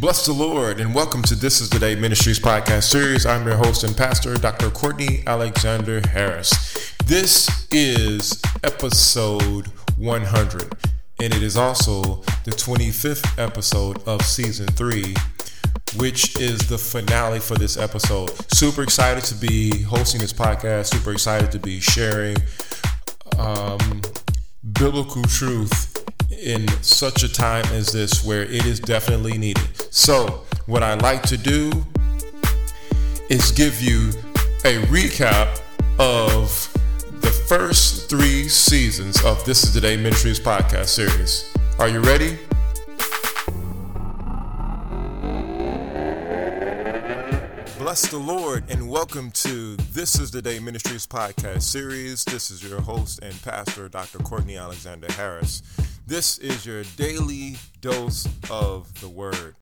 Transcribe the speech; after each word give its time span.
Bless 0.00 0.24
the 0.24 0.32
Lord 0.32 0.78
and 0.78 0.94
welcome 0.94 1.22
to 1.22 1.34
This 1.34 1.60
is 1.60 1.70
the 1.70 1.80
Day 1.80 1.96
Ministries 1.96 2.38
podcast 2.38 2.84
series. 2.84 3.26
I'm 3.26 3.44
your 3.44 3.56
host 3.56 3.82
and 3.82 3.96
pastor, 3.96 4.36
Dr. 4.36 4.70
Courtney 4.70 5.24
Alexander 5.26 6.00
Harris. 6.06 6.94
This 7.06 7.66
is 7.72 8.40
episode 8.62 9.66
100, 9.96 10.72
and 11.20 11.34
it 11.34 11.42
is 11.42 11.56
also 11.56 12.22
the 12.44 12.52
25th 12.52 13.42
episode 13.44 14.00
of 14.06 14.22
season 14.22 14.68
three, 14.68 15.16
which 15.96 16.38
is 16.38 16.60
the 16.68 16.78
finale 16.78 17.40
for 17.40 17.56
this 17.56 17.76
episode. 17.76 18.30
Super 18.54 18.84
excited 18.84 19.24
to 19.24 19.34
be 19.34 19.82
hosting 19.82 20.20
this 20.20 20.32
podcast, 20.32 20.94
super 20.94 21.10
excited 21.10 21.50
to 21.50 21.58
be 21.58 21.80
sharing 21.80 22.36
um, 23.36 24.00
biblical 24.74 25.24
truth 25.24 25.87
in 26.38 26.68
such 26.82 27.22
a 27.24 27.32
time 27.32 27.64
as 27.72 27.92
this 27.92 28.24
where 28.24 28.42
it 28.42 28.64
is 28.64 28.78
definitely 28.78 29.36
needed. 29.36 29.68
So, 29.92 30.44
what 30.66 30.82
I 30.82 30.94
like 30.94 31.22
to 31.24 31.36
do 31.36 31.70
is 33.28 33.50
give 33.52 33.80
you 33.82 34.10
a 34.64 34.80
recap 34.86 35.60
of 35.98 36.72
the 37.20 37.30
first 37.48 38.08
three 38.08 38.48
seasons 38.48 39.22
of 39.24 39.44
This 39.44 39.64
is 39.64 39.74
the 39.74 39.80
Day 39.80 39.96
Ministries 39.96 40.38
podcast 40.38 40.86
series. 40.86 41.52
Are 41.78 41.88
you 41.88 42.00
ready? 42.00 42.38
Bless 47.78 48.08
the 48.08 48.18
Lord 48.18 48.64
and 48.68 48.88
welcome 48.88 49.30
to 49.32 49.76
This 49.92 50.20
is 50.20 50.30
the 50.30 50.42
Day 50.42 50.58
Ministries 50.58 51.06
podcast 51.06 51.62
series. 51.62 52.24
This 52.24 52.50
is 52.50 52.62
your 52.62 52.80
host 52.80 53.18
and 53.22 53.40
pastor, 53.42 53.88
Dr. 53.88 54.18
Courtney 54.18 54.56
Alexander 54.56 55.10
Harris. 55.12 55.62
This 56.08 56.38
is 56.38 56.64
your 56.64 56.84
daily 56.96 57.58
dose 57.82 58.26
of 58.50 58.98
the 59.02 59.10
Word. 59.10 59.56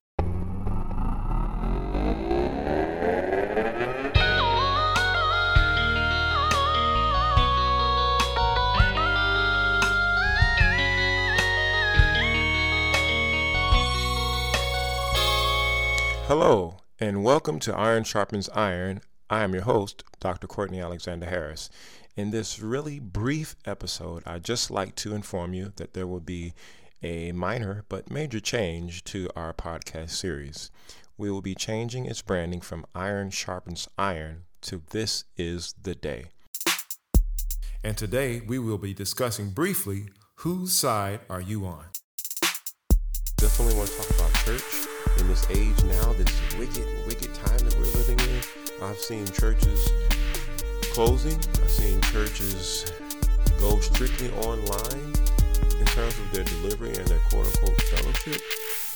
Hello, 16.27 16.77
and 16.97 17.25
welcome 17.25 17.59
to 17.59 17.75
Iron 17.75 18.05
Sharpens 18.05 18.47
Iron. 18.55 19.01
I 19.29 19.43
am 19.43 19.53
your 19.53 19.63
host, 19.63 20.05
Dr. 20.21 20.47
Courtney 20.47 20.79
Alexander 20.79 21.25
Harris. 21.25 21.69
In 22.17 22.31
this 22.31 22.59
really 22.59 22.97
brief 22.97 23.55
episode, 23.63 24.23
I'd 24.25 24.43
just 24.43 24.71
like 24.71 24.95
to 24.95 25.13
inform 25.13 25.53
you 25.53 25.71
that 25.75 25.93
there 25.93 26.07
will 26.07 26.19
be 26.19 26.55
a 27.03 27.31
minor 27.31 27.85
but 27.89 28.09
major 28.09 28.39
change 28.39 29.03
to 29.03 29.29
our 29.35 29.53
podcast 29.53 30.09
series. 30.09 30.71
We 31.15 31.29
will 31.29 31.43
be 31.43 31.53
changing 31.53 32.07
its 32.07 32.23
branding 32.23 32.61
from 32.61 32.87
Iron 32.95 33.29
Sharpens 33.29 33.87
Iron 33.99 34.45
to 34.61 34.81
This 34.89 35.25
is 35.37 35.75
the 35.79 35.93
Day. 35.93 36.31
And 37.83 37.95
today 37.95 38.41
we 38.41 38.57
will 38.57 38.79
be 38.79 38.95
discussing 38.95 39.51
briefly 39.51 40.09
whose 40.37 40.73
side 40.73 41.19
are 41.29 41.41
you 41.41 41.67
on? 41.67 41.85
Definitely 43.37 43.75
want 43.75 43.91
to 43.91 43.97
talk 43.97 44.09
about 44.09 44.33
church 44.43 44.87
in 45.19 45.27
this 45.27 45.47
age 45.51 45.83
now, 45.83 46.13
this 46.13 46.57
wicked, 46.57 46.87
wicked 47.05 47.35
time 47.35 47.59
that 47.59 47.75
we're 47.77 47.93
living 47.93 48.17
in. 48.27 48.41
I've 48.81 48.97
seen 48.97 49.27
churches 49.27 49.87
closing. 50.97 51.37
I've 51.61 51.69
seen 51.69 52.01
churches 52.01 52.91
go 53.59 53.79
strictly 53.81 54.31
online 54.31 55.13
in 55.79 55.85
terms 55.85 56.17
of 56.17 56.31
their 56.33 56.43
delivery 56.43 56.89
and 56.89 57.07
their 57.07 57.19
quote 57.29 57.45
unquote 57.45 57.79
fellowship, 57.83 58.41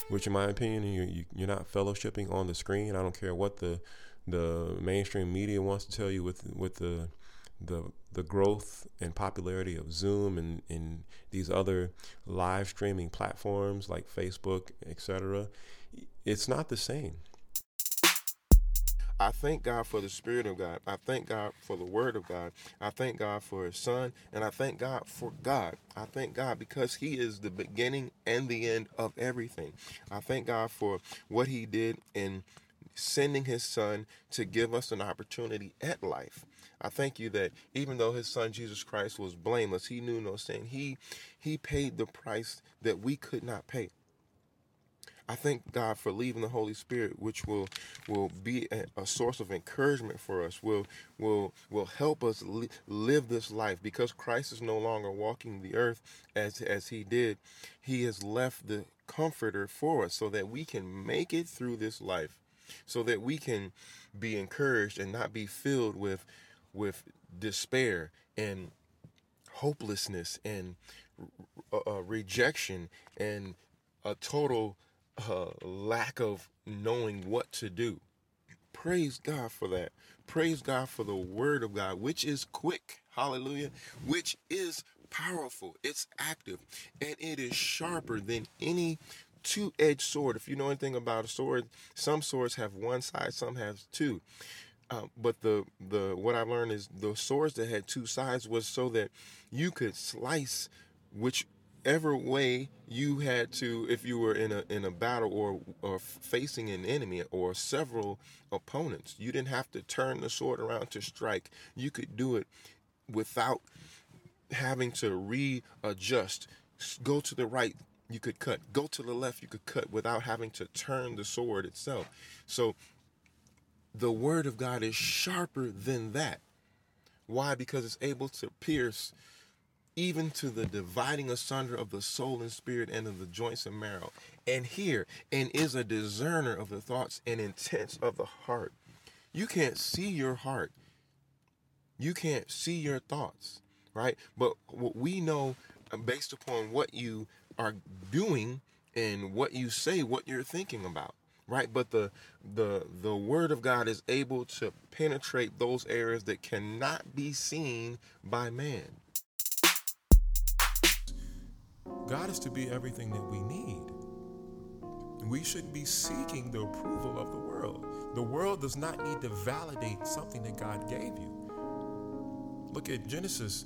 which, 0.08 0.26
in 0.26 0.32
my 0.32 0.46
opinion, 0.46 0.82
you, 0.82 1.24
you, 1.32 1.44
are 1.44 1.46
not 1.46 1.72
fellowshipping 1.72 2.28
on 2.32 2.48
the 2.48 2.56
screen. 2.56 2.96
I 2.96 3.02
don't 3.02 3.16
care 3.16 3.36
what 3.36 3.58
the 3.58 3.80
the 4.26 4.76
mainstream 4.80 5.32
media 5.32 5.62
wants 5.62 5.84
to 5.84 5.96
tell 5.96 6.10
you 6.10 6.24
with 6.24 6.42
with 6.56 6.74
the 6.74 7.08
the 7.60 7.92
the 8.10 8.24
growth 8.24 8.84
and 9.00 9.14
popularity 9.14 9.76
of 9.76 9.92
Zoom 9.92 10.38
and, 10.38 10.62
and 10.68 11.04
these 11.30 11.48
other 11.48 11.92
live 12.26 12.66
streaming 12.66 13.10
platforms 13.10 13.88
like 13.88 14.12
Facebook, 14.12 14.72
etc. 14.90 15.46
It's 16.24 16.48
not 16.48 16.68
the 16.68 16.76
same. 16.76 17.18
I 19.22 19.30
thank 19.30 19.62
God 19.62 19.86
for 19.86 20.00
the 20.00 20.08
Spirit 20.08 20.48
of 20.48 20.58
God. 20.58 20.80
I 20.84 20.96
thank 21.06 21.28
God 21.28 21.52
for 21.60 21.76
the 21.76 21.84
Word 21.84 22.16
of 22.16 22.26
God. 22.26 22.50
I 22.80 22.90
thank 22.90 23.20
God 23.20 23.44
for 23.44 23.66
His 23.66 23.76
Son. 23.76 24.12
And 24.32 24.42
I 24.42 24.50
thank 24.50 24.80
God 24.80 25.04
for 25.06 25.32
God. 25.44 25.76
I 25.96 26.06
thank 26.06 26.34
God 26.34 26.58
because 26.58 26.96
He 26.96 27.14
is 27.14 27.38
the 27.38 27.50
beginning 27.50 28.10
and 28.26 28.48
the 28.48 28.68
end 28.68 28.88
of 28.98 29.12
everything. 29.16 29.74
I 30.10 30.18
thank 30.18 30.48
God 30.48 30.72
for 30.72 30.98
what 31.28 31.46
He 31.46 31.66
did 31.66 31.98
in 32.14 32.42
sending 32.96 33.44
His 33.44 33.62
Son 33.62 34.06
to 34.32 34.44
give 34.44 34.74
us 34.74 34.90
an 34.90 35.00
opportunity 35.00 35.72
at 35.80 36.02
life. 36.02 36.44
I 36.80 36.88
thank 36.88 37.20
you 37.20 37.30
that 37.30 37.52
even 37.74 37.98
though 37.98 38.14
His 38.14 38.26
Son 38.26 38.50
Jesus 38.50 38.82
Christ 38.82 39.20
was 39.20 39.36
blameless, 39.36 39.86
He 39.86 40.00
knew 40.00 40.20
no 40.20 40.34
sin. 40.34 40.64
He 40.64 40.96
He 41.38 41.58
paid 41.58 41.96
the 41.96 42.06
price 42.06 42.60
that 42.82 42.98
we 42.98 43.14
could 43.14 43.44
not 43.44 43.68
pay. 43.68 43.90
I 45.28 45.36
thank 45.36 45.72
God 45.72 45.98
for 45.98 46.12
leaving 46.12 46.42
the 46.42 46.48
Holy 46.48 46.74
Spirit, 46.74 47.20
which 47.20 47.46
will 47.46 47.68
will 48.08 48.30
be 48.42 48.68
a, 48.72 48.84
a 48.96 49.06
source 49.06 49.40
of 49.40 49.50
encouragement 49.52 50.20
for 50.20 50.44
us, 50.44 50.62
will 50.62 50.86
will 51.18 51.54
will 51.70 51.86
help 51.86 52.24
us 52.24 52.42
li- 52.42 52.68
live 52.86 53.28
this 53.28 53.50
life 53.50 53.78
because 53.82 54.12
Christ 54.12 54.52
is 54.52 54.62
no 54.62 54.78
longer 54.78 55.10
walking 55.10 55.62
the 55.62 55.74
earth 55.76 56.02
as 56.36 56.60
as 56.60 56.88
he 56.88 57.04
did. 57.04 57.38
He 57.80 58.04
has 58.04 58.22
left 58.22 58.68
the 58.68 58.84
comforter 59.06 59.66
for 59.68 60.04
us 60.04 60.14
so 60.14 60.28
that 60.30 60.48
we 60.48 60.64
can 60.64 61.06
make 61.06 61.32
it 61.32 61.48
through 61.48 61.76
this 61.76 62.00
life, 62.00 62.38
so 62.86 63.02
that 63.04 63.22
we 63.22 63.38
can 63.38 63.72
be 64.18 64.38
encouraged 64.38 64.98
and 64.98 65.12
not 65.12 65.32
be 65.32 65.46
filled 65.46 65.96
with 65.96 66.24
with 66.74 67.04
despair 67.38 68.10
and 68.36 68.70
hopelessness 69.52 70.38
and 70.44 70.76
uh, 71.72 72.02
rejection 72.02 72.88
and 73.16 73.54
a 74.04 74.14
total 74.16 74.76
uh, 75.18 75.46
lack 75.62 76.20
of 76.20 76.48
knowing 76.66 77.28
what 77.28 77.50
to 77.52 77.70
do. 77.70 78.00
Praise 78.72 79.20
God 79.22 79.52
for 79.52 79.68
that. 79.68 79.90
Praise 80.26 80.62
God 80.62 80.88
for 80.88 81.04
the 81.04 81.14
word 81.14 81.62
of 81.62 81.74
God, 81.74 82.00
which 82.00 82.24
is 82.24 82.44
quick. 82.44 83.02
Hallelujah. 83.10 83.70
Which 84.06 84.36
is 84.48 84.82
powerful. 85.10 85.76
It's 85.82 86.06
active 86.18 86.58
and 87.00 87.14
it 87.18 87.38
is 87.38 87.54
sharper 87.54 88.18
than 88.18 88.46
any 88.60 88.98
two-edged 89.42 90.00
sword. 90.00 90.36
If 90.36 90.48
you 90.48 90.56
know 90.56 90.68
anything 90.68 90.96
about 90.96 91.24
a 91.26 91.28
sword, 91.28 91.66
some 91.94 92.22
swords 92.22 92.54
have 92.54 92.74
one 92.74 93.02
side, 93.02 93.34
some 93.34 93.56
have 93.56 93.80
two. 93.92 94.20
Uh, 94.90 95.02
but 95.16 95.40
the 95.40 95.64
the 95.80 96.14
what 96.16 96.34
I 96.34 96.42
learned 96.42 96.72
is 96.72 96.88
the 96.88 97.16
swords 97.16 97.54
that 97.54 97.68
had 97.68 97.86
two 97.86 98.04
sides 98.06 98.48
was 98.48 98.66
so 98.66 98.88
that 98.90 99.10
you 99.50 99.70
could 99.70 99.96
slice 99.96 100.68
which 101.16 101.46
whichever 101.84 102.16
way 102.16 102.68
you 102.88 103.18
had 103.20 103.52
to 103.52 103.86
if 103.88 104.04
you 104.04 104.18
were 104.18 104.34
in 104.34 104.52
a 104.52 104.64
in 104.68 104.84
a 104.84 104.90
battle 104.90 105.32
or 105.32 105.60
or 105.80 105.98
facing 105.98 106.70
an 106.70 106.84
enemy 106.84 107.22
or 107.30 107.54
several 107.54 108.18
opponents 108.50 109.14
you 109.18 109.32
didn't 109.32 109.48
have 109.48 109.70
to 109.70 109.82
turn 109.82 110.20
the 110.20 110.30
sword 110.30 110.60
around 110.60 110.90
to 110.90 111.00
strike. 111.00 111.50
You 111.74 111.90
could 111.90 112.16
do 112.16 112.36
it 112.36 112.46
without 113.10 113.62
having 114.52 114.92
to 114.92 115.14
readjust. 115.14 116.46
Go 117.02 117.20
to 117.20 117.34
the 117.34 117.46
right 117.46 117.74
you 118.10 118.20
could 118.20 118.38
cut. 118.38 118.72
Go 118.72 118.86
to 118.88 119.02
the 119.02 119.14
left 119.14 119.40
you 119.40 119.48
could 119.48 119.64
cut 119.64 119.90
without 119.90 120.24
having 120.24 120.50
to 120.50 120.66
turn 120.66 121.16
the 121.16 121.24
sword 121.24 121.64
itself. 121.64 122.08
So 122.46 122.74
the 123.94 124.12
word 124.12 124.46
of 124.46 124.56
god 124.56 124.82
is 124.82 124.94
sharper 124.94 125.68
than 125.68 126.12
that. 126.12 126.40
Why? 127.26 127.54
Because 127.54 127.84
it's 127.84 127.98
able 128.02 128.28
to 128.28 128.50
pierce 128.60 129.12
even 129.96 130.30
to 130.30 130.50
the 130.50 130.66
dividing 130.66 131.30
asunder 131.30 131.74
of 131.74 131.90
the 131.90 132.02
soul 132.02 132.40
and 132.40 132.50
spirit 132.50 132.88
and 132.90 133.06
of 133.06 133.18
the 133.18 133.26
joints 133.26 133.66
and 133.66 133.78
marrow, 133.78 134.10
and 134.46 134.66
here 134.66 135.06
and 135.30 135.50
is 135.54 135.74
a 135.74 135.84
discerner 135.84 136.54
of 136.54 136.68
the 136.68 136.80
thoughts 136.80 137.20
and 137.26 137.40
intents 137.40 137.98
of 138.00 138.16
the 138.16 138.24
heart. 138.24 138.72
You 139.32 139.46
can't 139.46 139.78
see 139.78 140.08
your 140.08 140.34
heart. 140.34 140.72
You 141.98 142.14
can't 142.14 142.50
see 142.50 142.74
your 142.74 142.98
thoughts, 142.98 143.60
right? 143.94 144.16
But 144.36 144.54
what 144.68 144.96
we 144.96 145.20
know 145.20 145.56
uh, 145.92 145.98
based 145.98 146.32
upon 146.32 146.72
what 146.72 146.94
you 146.94 147.26
are 147.58 147.74
doing 148.10 148.60
and 148.94 149.34
what 149.34 149.52
you 149.52 149.70
say, 149.70 150.02
what 150.02 150.26
you're 150.26 150.42
thinking 150.42 150.84
about 150.84 151.14
right 151.48 151.72
but 151.72 151.90
the 151.90 152.10
the 152.54 152.86
the 153.02 153.14
word 153.14 153.50
of 153.50 153.60
god 153.60 153.88
is 153.88 154.02
able 154.08 154.44
to 154.44 154.72
penetrate 154.90 155.58
those 155.58 155.84
areas 155.86 156.24
that 156.24 156.40
cannot 156.40 157.14
be 157.14 157.32
seen 157.32 157.98
by 158.22 158.48
man 158.48 158.84
god 162.12 162.28
is 162.28 162.38
to 162.38 162.50
be 162.50 162.68
everything 162.68 163.10
that 163.10 163.24
we 163.24 163.40
need 163.40 163.80
we 165.30 165.42
shouldn't 165.42 165.72
be 165.72 165.86
seeking 165.86 166.50
the 166.50 166.60
approval 166.60 167.18
of 167.18 167.32
the 167.32 167.38
world 167.38 167.86
the 168.14 168.22
world 168.22 168.60
does 168.60 168.76
not 168.76 169.02
need 169.02 169.18
to 169.22 169.30
validate 169.30 170.06
something 170.06 170.42
that 170.42 170.58
god 170.58 170.86
gave 170.90 171.16
you 171.18 172.68
look 172.70 172.90
at 172.90 173.06
genesis 173.06 173.64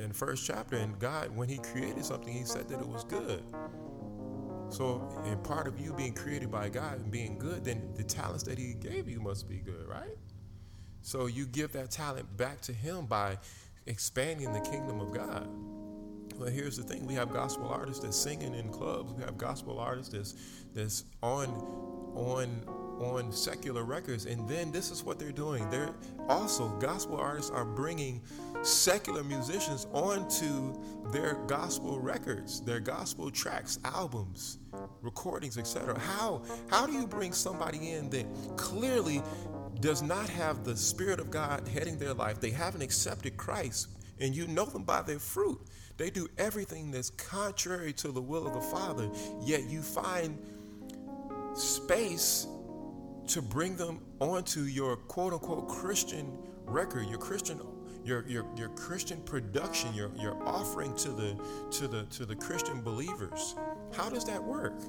in 0.00 0.10
first 0.14 0.46
chapter 0.46 0.76
and 0.76 0.98
god 0.98 1.28
when 1.36 1.46
he 1.46 1.58
created 1.58 2.02
something 2.02 2.32
he 2.32 2.42
said 2.42 2.66
that 2.70 2.80
it 2.80 2.88
was 2.88 3.04
good 3.04 3.44
so, 4.70 5.02
in 5.24 5.38
part 5.38 5.66
of 5.66 5.80
you 5.80 5.94
being 5.94 6.12
created 6.12 6.50
by 6.50 6.68
God 6.68 7.00
and 7.00 7.10
being 7.10 7.38
good, 7.38 7.64
then 7.64 7.90
the 7.96 8.04
talents 8.04 8.42
that 8.42 8.58
He 8.58 8.74
gave 8.74 9.08
you 9.08 9.18
must 9.18 9.48
be 9.48 9.56
good, 9.56 9.88
right? 9.88 10.18
So, 11.00 11.24
you 11.24 11.46
give 11.46 11.72
that 11.72 11.90
talent 11.90 12.36
back 12.36 12.60
to 12.62 12.72
Him 12.74 13.06
by 13.06 13.38
expanding 13.86 14.52
the 14.52 14.60
kingdom 14.60 15.00
of 15.00 15.10
God. 15.10 15.48
Well, 16.38 16.50
here's 16.50 16.76
the 16.76 16.84
thing: 16.84 17.06
we 17.06 17.14
have 17.14 17.32
gospel 17.32 17.68
artists 17.68 18.02
that's 18.04 18.16
singing 18.16 18.54
in 18.54 18.68
clubs. 18.68 19.12
We 19.12 19.24
have 19.24 19.36
gospel 19.36 19.78
artists 19.78 20.12
that's 20.12 20.34
that's 20.72 21.04
on 21.22 21.48
on 22.14 22.64
on 23.00 23.32
secular 23.32 23.84
records, 23.84 24.26
and 24.26 24.48
then 24.48 24.70
this 24.70 24.90
is 24.90 25.04
what 25.04 25.18
they're 25.18 25.32
doing. 25.32 25.68
They're 25.70 25.94
also 26.28 26.68
gospel 26.78 27.16
artists 27.16 27.50
are 27.50 27.64
bringing 27.64 28.22
secular 28.62 29.24
musicians 29.24 29.86
onto 29.92 30.74
their 31.10 31.34
gospel 31.46 32.00
records, 32.00 32.60
their 32.60 32.80
gospel 32.80 33.30
tracks, 33.30 33.78
albums, 33.84 34.58
recordings, 35.02 35.58
etc. 35.58 35.98
How 35.98 36.42
how 36.70 36.86
do 36.86 36.92
you 36.92 37.06
bring 37.06 37.32
somebody 37.32 37.92
in 37.92 38.10
that 38.10 38.26
clearly 38.56 39.22
does 39.80 40.02
not 40.02 40.28
have 40.28 40.64
the 40.64 40.76
spirit 40.76 41.20
of 41.20 41.30
God 41.30 41.66
heading 41.68 41.98
their 41.98 42.14
life? 42.14 42.40
They 42.40 42.50
haven't 42.50 42.82
accepted 42.82 43.36
Christ, 43.36 43.88
and 44.20 44.34
you 44.34 44.46
know 44.46 44.64
them 44.64 44.84
by 44.84 45.02
their 45.02 45.18
fruit. 45.18 45.60
They 45.96 46.10
do 46.10 46.28
everything 46.38 46.90
that's 46.90 47.10
contrary 47.10 47.92
to 47.94 48.12
the 48.12 48.22
will 48.22 48.46
of 48.46 48.54
the 48.54 48.60
Father, 48.60 49.10
yet 49.40 49.64
you 49.68 49.82
find 49.82 50.38
space 51.54 52.46
to 53.26 53.42
bring 53.42 53.76
them 53.76 54.00
onto 54.20 54.62
your 54.62 54.96
quote 54.96 55.32
unquote 55.32 55.68
Christian 55.68 56.32
record, 56.64 57.08
your 57.08 57.18
Christian 57.18 57.60
your 58.04 58.26
your 58.26 58.46
your 58.56 58.68
Christian 58.70 59.20
production, 59.22 59.92
your 59.94 60.10
your 60.16 60.42
offering 60.46 60.94
to 60.96 61.10
the 61.10 61.38
to 61.72 61.88
the 61.88 62.04
to 62.04 62.24
the 62.24 62.36
Christian 62.36 62.80
believers. 62.80 63.54
How 63.92 64.08
does 64.08 64.24
that 64.24 64.42
work? 64.42 64.80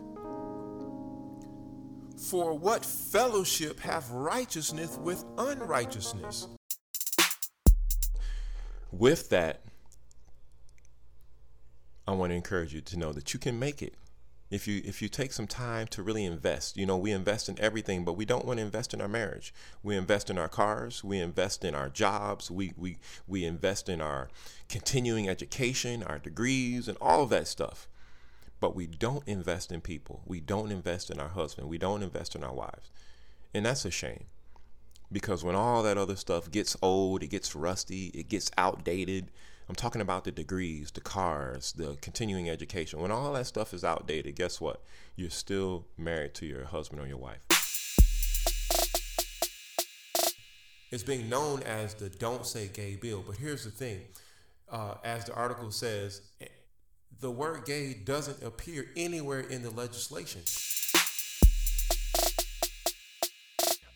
For 2.18 2.54
what 2.54 2.86
fellowship 2.86 3.80
have 3.80 4.10
righteousness 4.12 4.98
with 5.02 5.24
unrighteousness? 5.38 6.48
With 8.92 9.30
that, 9.30 9.62
I 12.08 12.12
want 12.14 12.32
to 12.32 12.36
encourage 12.36 12.74
you 12.74 12.82
to 12.82 12.98
know 12.98 13.14
that 13.14 13.34
you 13.34 13.40
can 13.40 13.60
make 13.60 13.82
it. 13.82 13.94
If 14.50 14.68
you 14.68 14.82
if 14.84 15.00
you 15.00 15.10
take 15.10 15.32
some 15.32 15.46
time 15.46 15.86
to 15.90 16.02
really 16.02 16.26
invest 16.26 16.76
you 16.76 16.88
know 16.88 16.98
we 16.98 17.12
invest 17.12 17.50
in 17.50 17.60
everything 17.60 18.04
but 18.04 18.14
we 18.14 18.26
don't 18.26 18.46
want 18.46 18.58
to 18.58 18.66
invest 18.66 18.96
in 18.96 19.02
our 19.02 19.08
marriage. 19.08 19.54
We 19.84 19.96
invest 19.96 20.32
in 20.32 20.40
our 20.40 20.50
cars 20.50 21.04
we 21.04 21.20
invest 21.20 21.64
in 21.64 21.76
our 21.76 21.88
jobs 21.88 22.50
we 22.50 22.74
we 22.76 22.98
we 23.28 23.46
invest 23.46 23.90
in 23.90 24.02
our 24.02 24.30
continuing 24.68 25.30
education 25.30 26.02
our 26.02 26.18
degrees 26.18 26.88
and 26.88 26.98
all 27.00 27.22
of 27.22 27.30
that 27.30 27.48
stuff. 27.48 27.88
But 28.60 28.76
we 28.76 28.88
don't 28.88 29.26
invest 29.28 29.72
in 29.72 29.82
people. 29.82 30.24
We 30.26 30.40
don't 30.40 30.72
invest 30.72 31.12
in 31.12 31.20
our 31.20 31.30
husband. 31.30 31.70
We 31.70 31.78
don't 31.78 32.02
invest 32.02 32.36
in 32.36 32.44
our 32.44 32.54
wives. 32.54 32.90
And 33.54 33.68
that's 33.68 33.86
a 33.86 33.92
shame 33.92 34.26
because 35.12 35.44
when 35.44 35.56
all 35.56 35.84
that 35.84 35.98
other 35.98 36.16
stuff 36.16 36.50
gets 36.52 36.76
old 36.82 37.24
it 37.24 37.28
gets 37.28 37.56
rusty 37.56 38.08
it 38.14 38.30
gets 38.30 38.52
outdated 38.58 39.30
I'm 39.70 39.76
talking 39.76 40.02
about 40.02 40.24
the 40.24 40.32
degrees, 40.32 40.90
the 40.90 41.00
cars, 41.00 41.74
the 41.74 41.96
continuing 42.02 42.50
education. 42.50 43.00
When 43.00 43.12
all 43.12 43.34
that 43.34 43.46
stuff 43.46 43.72
is 43.72 43.84
outdated, 43.84 44.36
guess 44.36 44.60
what? 44.60 44.82
You're 45.16 45.30
still 45.30 45.86
married 45.96 46.34
to 46.36 46.48
your 46.48 46.66
husband 46.66 47.00
or 47.00 47.06
your 47.06 47.18
wife. 47.18 47.46
It's 50.92 51.04
being 51.04 51.30
known 51.30 51.62
as 51.62 51.94
the 51.94 52.10
Don't 52.10 52.48
Say 52.48 52.68
Gay 52.74 52.96
bill. 52.96 53.24
But 53.26 53.36
here's 53.36 53.64
the 53.64 53.70
thing 53.70 54.02
uh, 54.72 54.96
as 55.04 55.26
the 55.26 55.36
article 55.36 55.70
says, 55.70 56.22
the 57.20 57.30
word 57.30 57.66
gay 57.66 57.94
doesn't 57.94 58.42
appear 58.42 58.88
anywhere 58.96 59.42
in 59.42 59.62
the 59.62 59.70
legislation. 59.70 60.42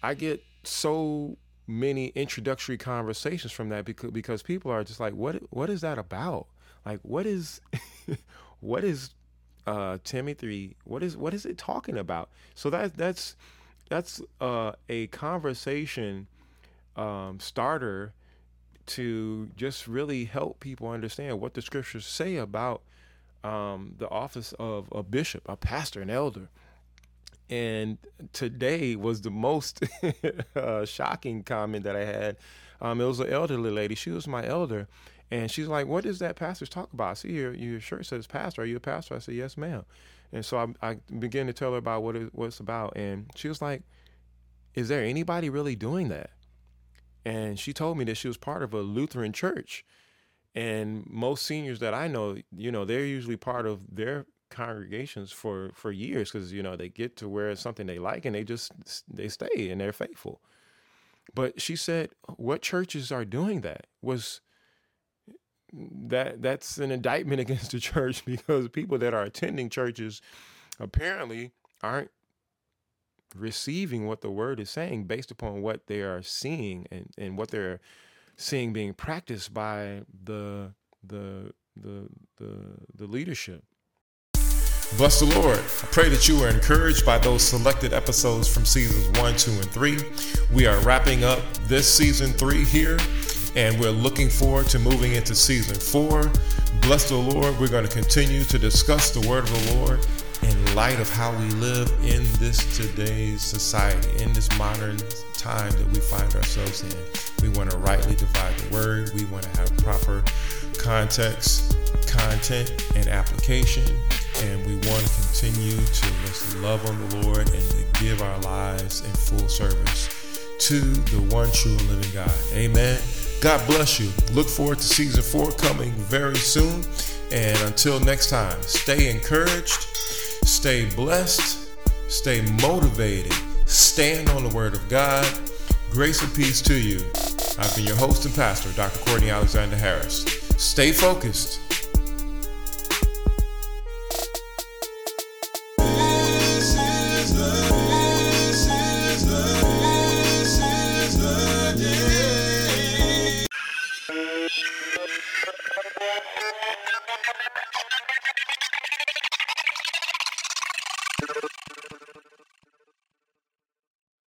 I 0.04 0.14
get 0.14 0.44
so 0.64 1.38
many 1.66 2.08
introductory 2.08 2.78
conversations 2.78 3.54
from 3.54 3.70
that 3.70 3.86
because 3.86 4.12
because 4.12 4.44
people 4.44 4.70
are 4.70 4.84
just 4.84 5.00
like 5.00 5.14
what 5.14 5.38
what 5.52 5.70
is 5.70 5.82
that 5.82 5.98
about? 5.98 6.48
Like 6.86 7.00
what 7.04 7.26
is 7.26 7.62
what 8.60 8.84
is 8.84 9.12
uh 9.66 9.98
timothy 10.04 10.76
what 10.84 11.02
is 11.02 11.16
what 11.16 11.34
is 11.34 11.46
it 11.46 11.58
talking 11.58 11.98
about? 11.98 12.30
So 12.54 12.70
that 12.70 12.98
that's 12.98 13.36
that's 13.90 14.22
uh 14.42 14.74
a 14.90 15.08
conversation 15.08 16.28
um 16.98 17.40
starter 17.40 18.12
to 18.86 19.50
just 19.56 19.88
really 19.88 20.26
help 20.26 20.60
people 20.60 20.90
understand 20.90 21.40
what 21.40 21.54
the 21.54 21.62
scriptures 21.62 22.06
say 22.06 22.36
about 22.36 22.82
um 23.46 23.96
the 23.98 24.10
office 24.10 24.54
of 24.60 24.90
a 24.92 25.02
bishop 25.02 25.44
a 25.48 25.56
pastor 25.56 26.02
an 26.02 26.10
elder 26.10 26.50
and 27.50 27.98
today 28.32 28.96
was 28.96 29.22
the 29.22 29.32
most 29.32 29.84
uh, 30.56 30.86
shocking 30.86 31.44
comment 31.44 31.84
that 31.84 31.96
I 31.96 32.06
had. 32.06 32.38
Um, 32.82 33.00
it 33.00 33.06
was 33.06 33.20
an 33.20 33.32
elderly 33.32 33.72
lady. 33.72 33.96
She 33.96 34.10
was 34.10 34.28
my 34.28 34.46
elder. 34.46 34.88
And 35.32 35.50
she's 35.50 35.68
like, 35.68 35.88
What 35.88 36.04
does 36.04 36.20
that 36.20 36.36
pastor 36.36 36.66
talk 36.66 36.94
about? 36.94 37.12
I 37.12 37.14
see 37.14 37.32
your, 37.32 37.54
your 37.54 37.80
shirt 37.80 38.06
says 38.06 38.28
pastor. 38.28 38.62
Are 38.62 38.66
you 38.66 38.78
a 38.78 38.80
pastor? 38.80 39.16
I 39.16 39.20
said, 39.20 39.36
Yes, 39.36 39.58
ma'am. 39.58 39.84
And 40.32 40.46
so 40.46 40.58
I, 40.82 40.92
I 40.92 40.98
began 41.18 41.48
to 41.48 41.54
tell 41.54 41.72
her 41.72 41.78
about 41.78 42.04
what, 42.04 42.16
it, 42.16 42.30
what 42.34 42.48
it's 42.48 42.60
about. 42.60 42.96
And 42.96 43.30
she 43.36 43.48
was 43.48 43.62
like, 43.62 43.84
Is 44.76 44.90
there 44.90 45.04
anybody 45.04 45.50
really 45.50 45.76
doing 45.76 46.10
that? 46.10 46.32
And 47.26 47.58
she 47.58 47.74
told 47.74 47.98
me 47.98 48.04
that 48.06 48.16
she 48.16 48.28
was 48.28 48.38
part 48.38 48.64
of 48.64 48.74
a 48.74 48.82
Lutheran 48.82 49.34
church. 49.34 49.86
And 50.56 51.08
most 51.10 51.46
seniors 51.46 51.80
that 51.80 51.94
I 51.94 52.08
know, 52.08 52.38
you 52.56 52.72
know, 52.72 52.86
they're 52.86 53.06
usually 53.06 53.38
part 53.38 53.66
of 53.66 53.82
their 53.92 54.26
congregations 54.54 55.32
for 55.32 55.72
for 55.74 55.92
years 55.92 56.32
because 56.32 56.54
you 56.54 56.64
know 56.64 56.76
they 56.76 56.90
get 56.90 57.18
to 57.18 57.28
where 57.28 57.50
it's 57.50 57.62
something 57.62 57.88
they 57.88 58.00
like 58.00 58.26
and 58.26 58.36
they 58.36 58.44
just 58.44 58.72
they 59.12 59.28
stay 59.28 59.70
and 59.70 59.82
they're 59.82 59.92
faithful. 59.92 60.42
But 61.34 61.62
she 61.62 61.76
said 61.76 62.10
what 62.38 62.62
churches 62.62 63.12
are 63.12 63.26
doing 63.26 63.62
that? 63.62 63.88
was 64.02 64.42
that 65.74 66.42
that's 66.42 66.78
an 66.78 66.92
indictment 66.92 67.42
against 67.46 67.72
the 67.72 67.80
church 67.80 68.24
because 68.26 68.70
people 68.70 68.98
that 69.00 69.14
are 69.14 69.24
attending 69.24 69.70
churches 69.70 70.22
apparently 70.80 71.52
aren't 71.82 72.12
receiving 73.36 74.06
what 74.06 74.22
the 74.22 74.30
word 74.30 74.60
is 74.60 74.70
saying 74.70 75.06
based 75.06 75.32
upon 75.32 75.62
what 75.62 75.88
they 75.88 76.02
are 76.02 76.22
seeing 76.22 76.86
and, 76.92 77.10
and 77.18 77.38
what 77.38 77.50
they're 77.50 77.80
seeing 78.38 78.72
being 78.72 78.94
practiced 78.94 79.54
by 79.54 80.02
the 80.24 80.72
the 81.04 81.52
the 81.76 82.08
the 82.38 82.56
the 82.96 83.08
leadership 83.08 83.64
Bless 84.98 85.20
the 85.20 85.40
Lord. 85.40 85.58
I 85.58 85.88
pray 85.88 86.08
that 86.10 86.28
you 86.28 86.44
are 86.44 86.50
encouraged 86.50 87.04
by 87.04 87.18
those 87.18 87.42
selected 87.42 87.94
episodes 87.94 88.48
from 88.48 88.64
seasons 88.64 89.20
one, 89.20 89.36
two, 89.36 89.52
and 89.52 89.70
three. 89.72 89.98
We 90.54 90.68
are 90.68 90.78
wrapping 90.82 91.24
up 91.24 91.40
this 91.68 91.92
season 91.92 92.32
three 92.32 92.64
here, 92.64 93.00
and 93.56 93.80
we're 93.80 93.90
looking 93.90 94.30
forward 94.30 94.68
to 94.68 94.78
moving 94.78 95.14
into 95.14 95.34
season 95.34 95.76
four. 95.76 96.32
Bless 96.82 97.10
the 97.10 97.16
Lord. 97.16 97.60
We're 97.60 97.70
going 97.70 97.88
to 97.88 97.92
continue 97.92 98.44
to 98.44 98.60
discuss 98.60 99.10
the 99.10 99.28
word 99.28 99.46
of 99.46 99.68
the 99.68 99.76
Lord 99.76 100.06
in 100.44 100.76
light 100.76 101.00
of 101.00 101.10
how 101.10 101.32
we 101.38 101.50
live 101.56 101.90
in 102.04 102.24
this 102.38 102.78
today's 102.78 103.42
society, 103.42 104.24
in 104.24 104.32
this 104.34 104.56
modern 104.60 104.98
time 105.34 105.72
that 105.72 105.88
we 105.88 106.00
find 106.02 106.36
ourselves 106.36 106.84
in. 106.84 107.42
We 107.42 107.50
want 107.58 107.72
to 107.72 107.78
rightly 107.78 108.16
divide 108.16 108.56
the 108.58 108.74
word, 108.74 109.12
we 109.16 109.26
want 109.26 109.44
to 109.44 109.58
have 109.58 109.76
proper 109.78 110.24
context, 110.78 111.76
content, 112.06 112.86
and 112.96 113.08
application 113.08 113.86
and 114.42 114.66
we 114.66 114.76
want 114.76 115.06
to 115.06 115.22
continue 115.22 115.78
to 115.78 116.08
just 116.26 116.58
love 116.58 116.86
on 116.88 117.10
the 117.10 117.18
Lord 117.28 117.50
and 117.50 117.70
to 117.70 118.02
give 118.02 118.22
our 118.22 118.40
lives 118.40 119.02
in 119.02 119.12
full 119.12 119.48
service 119.48 120.10
to 120.60 120.80
the 120.80 121.22
one 121.34 121.52
true 121.52 121.72
and 121.72 121.90
living 121.90 122.12
God. 122.14 122.32
Amen. 122.54 123.00
God 123.42 123.66
bless 123.68 124.00
you. 124.00 124.10
Look 124.32 124.48
forward 124.48 124.78
to 124.78 124.84
season 124.84 125.22
four 125.22 125.52
coming 125.52 125.92
very 125.92 126.38
soon. 126.38 126.84
And 127.32 127.60
until 127.62 128.00
next 128.00 128.30
time, 128.30 128.62
stay 128.62 129.10
encouraged, 129.10 129.88
stay 130.46 130.86
blessed, 130.96 131.70
stay 132.08 132.42
motivated, 132.62 133.34
stand 133.66 134.30
on 134.30 134.48
the 134.48 134.56
word 134.56 134.74
of 134.74 134.88
God. 134.88 135.28
Grace 135.92 136.24
and 136.24 136.34
peace 136.34 136.62
to 136.62 136.76
you. 136.76 137.00
I've 137.60 137.76
been 137.76 137.86
your 137.86 137.96
host 137.96 138.26
and 138.26 138.34
pastor, 138.34 138.72
Dr. 138.72 139.00
Courtney 139.00 139.30
Alexander 139.30 139.76
Harris. 139.76 140.24
Stay 140.58 140.92
focused 140.92 141.60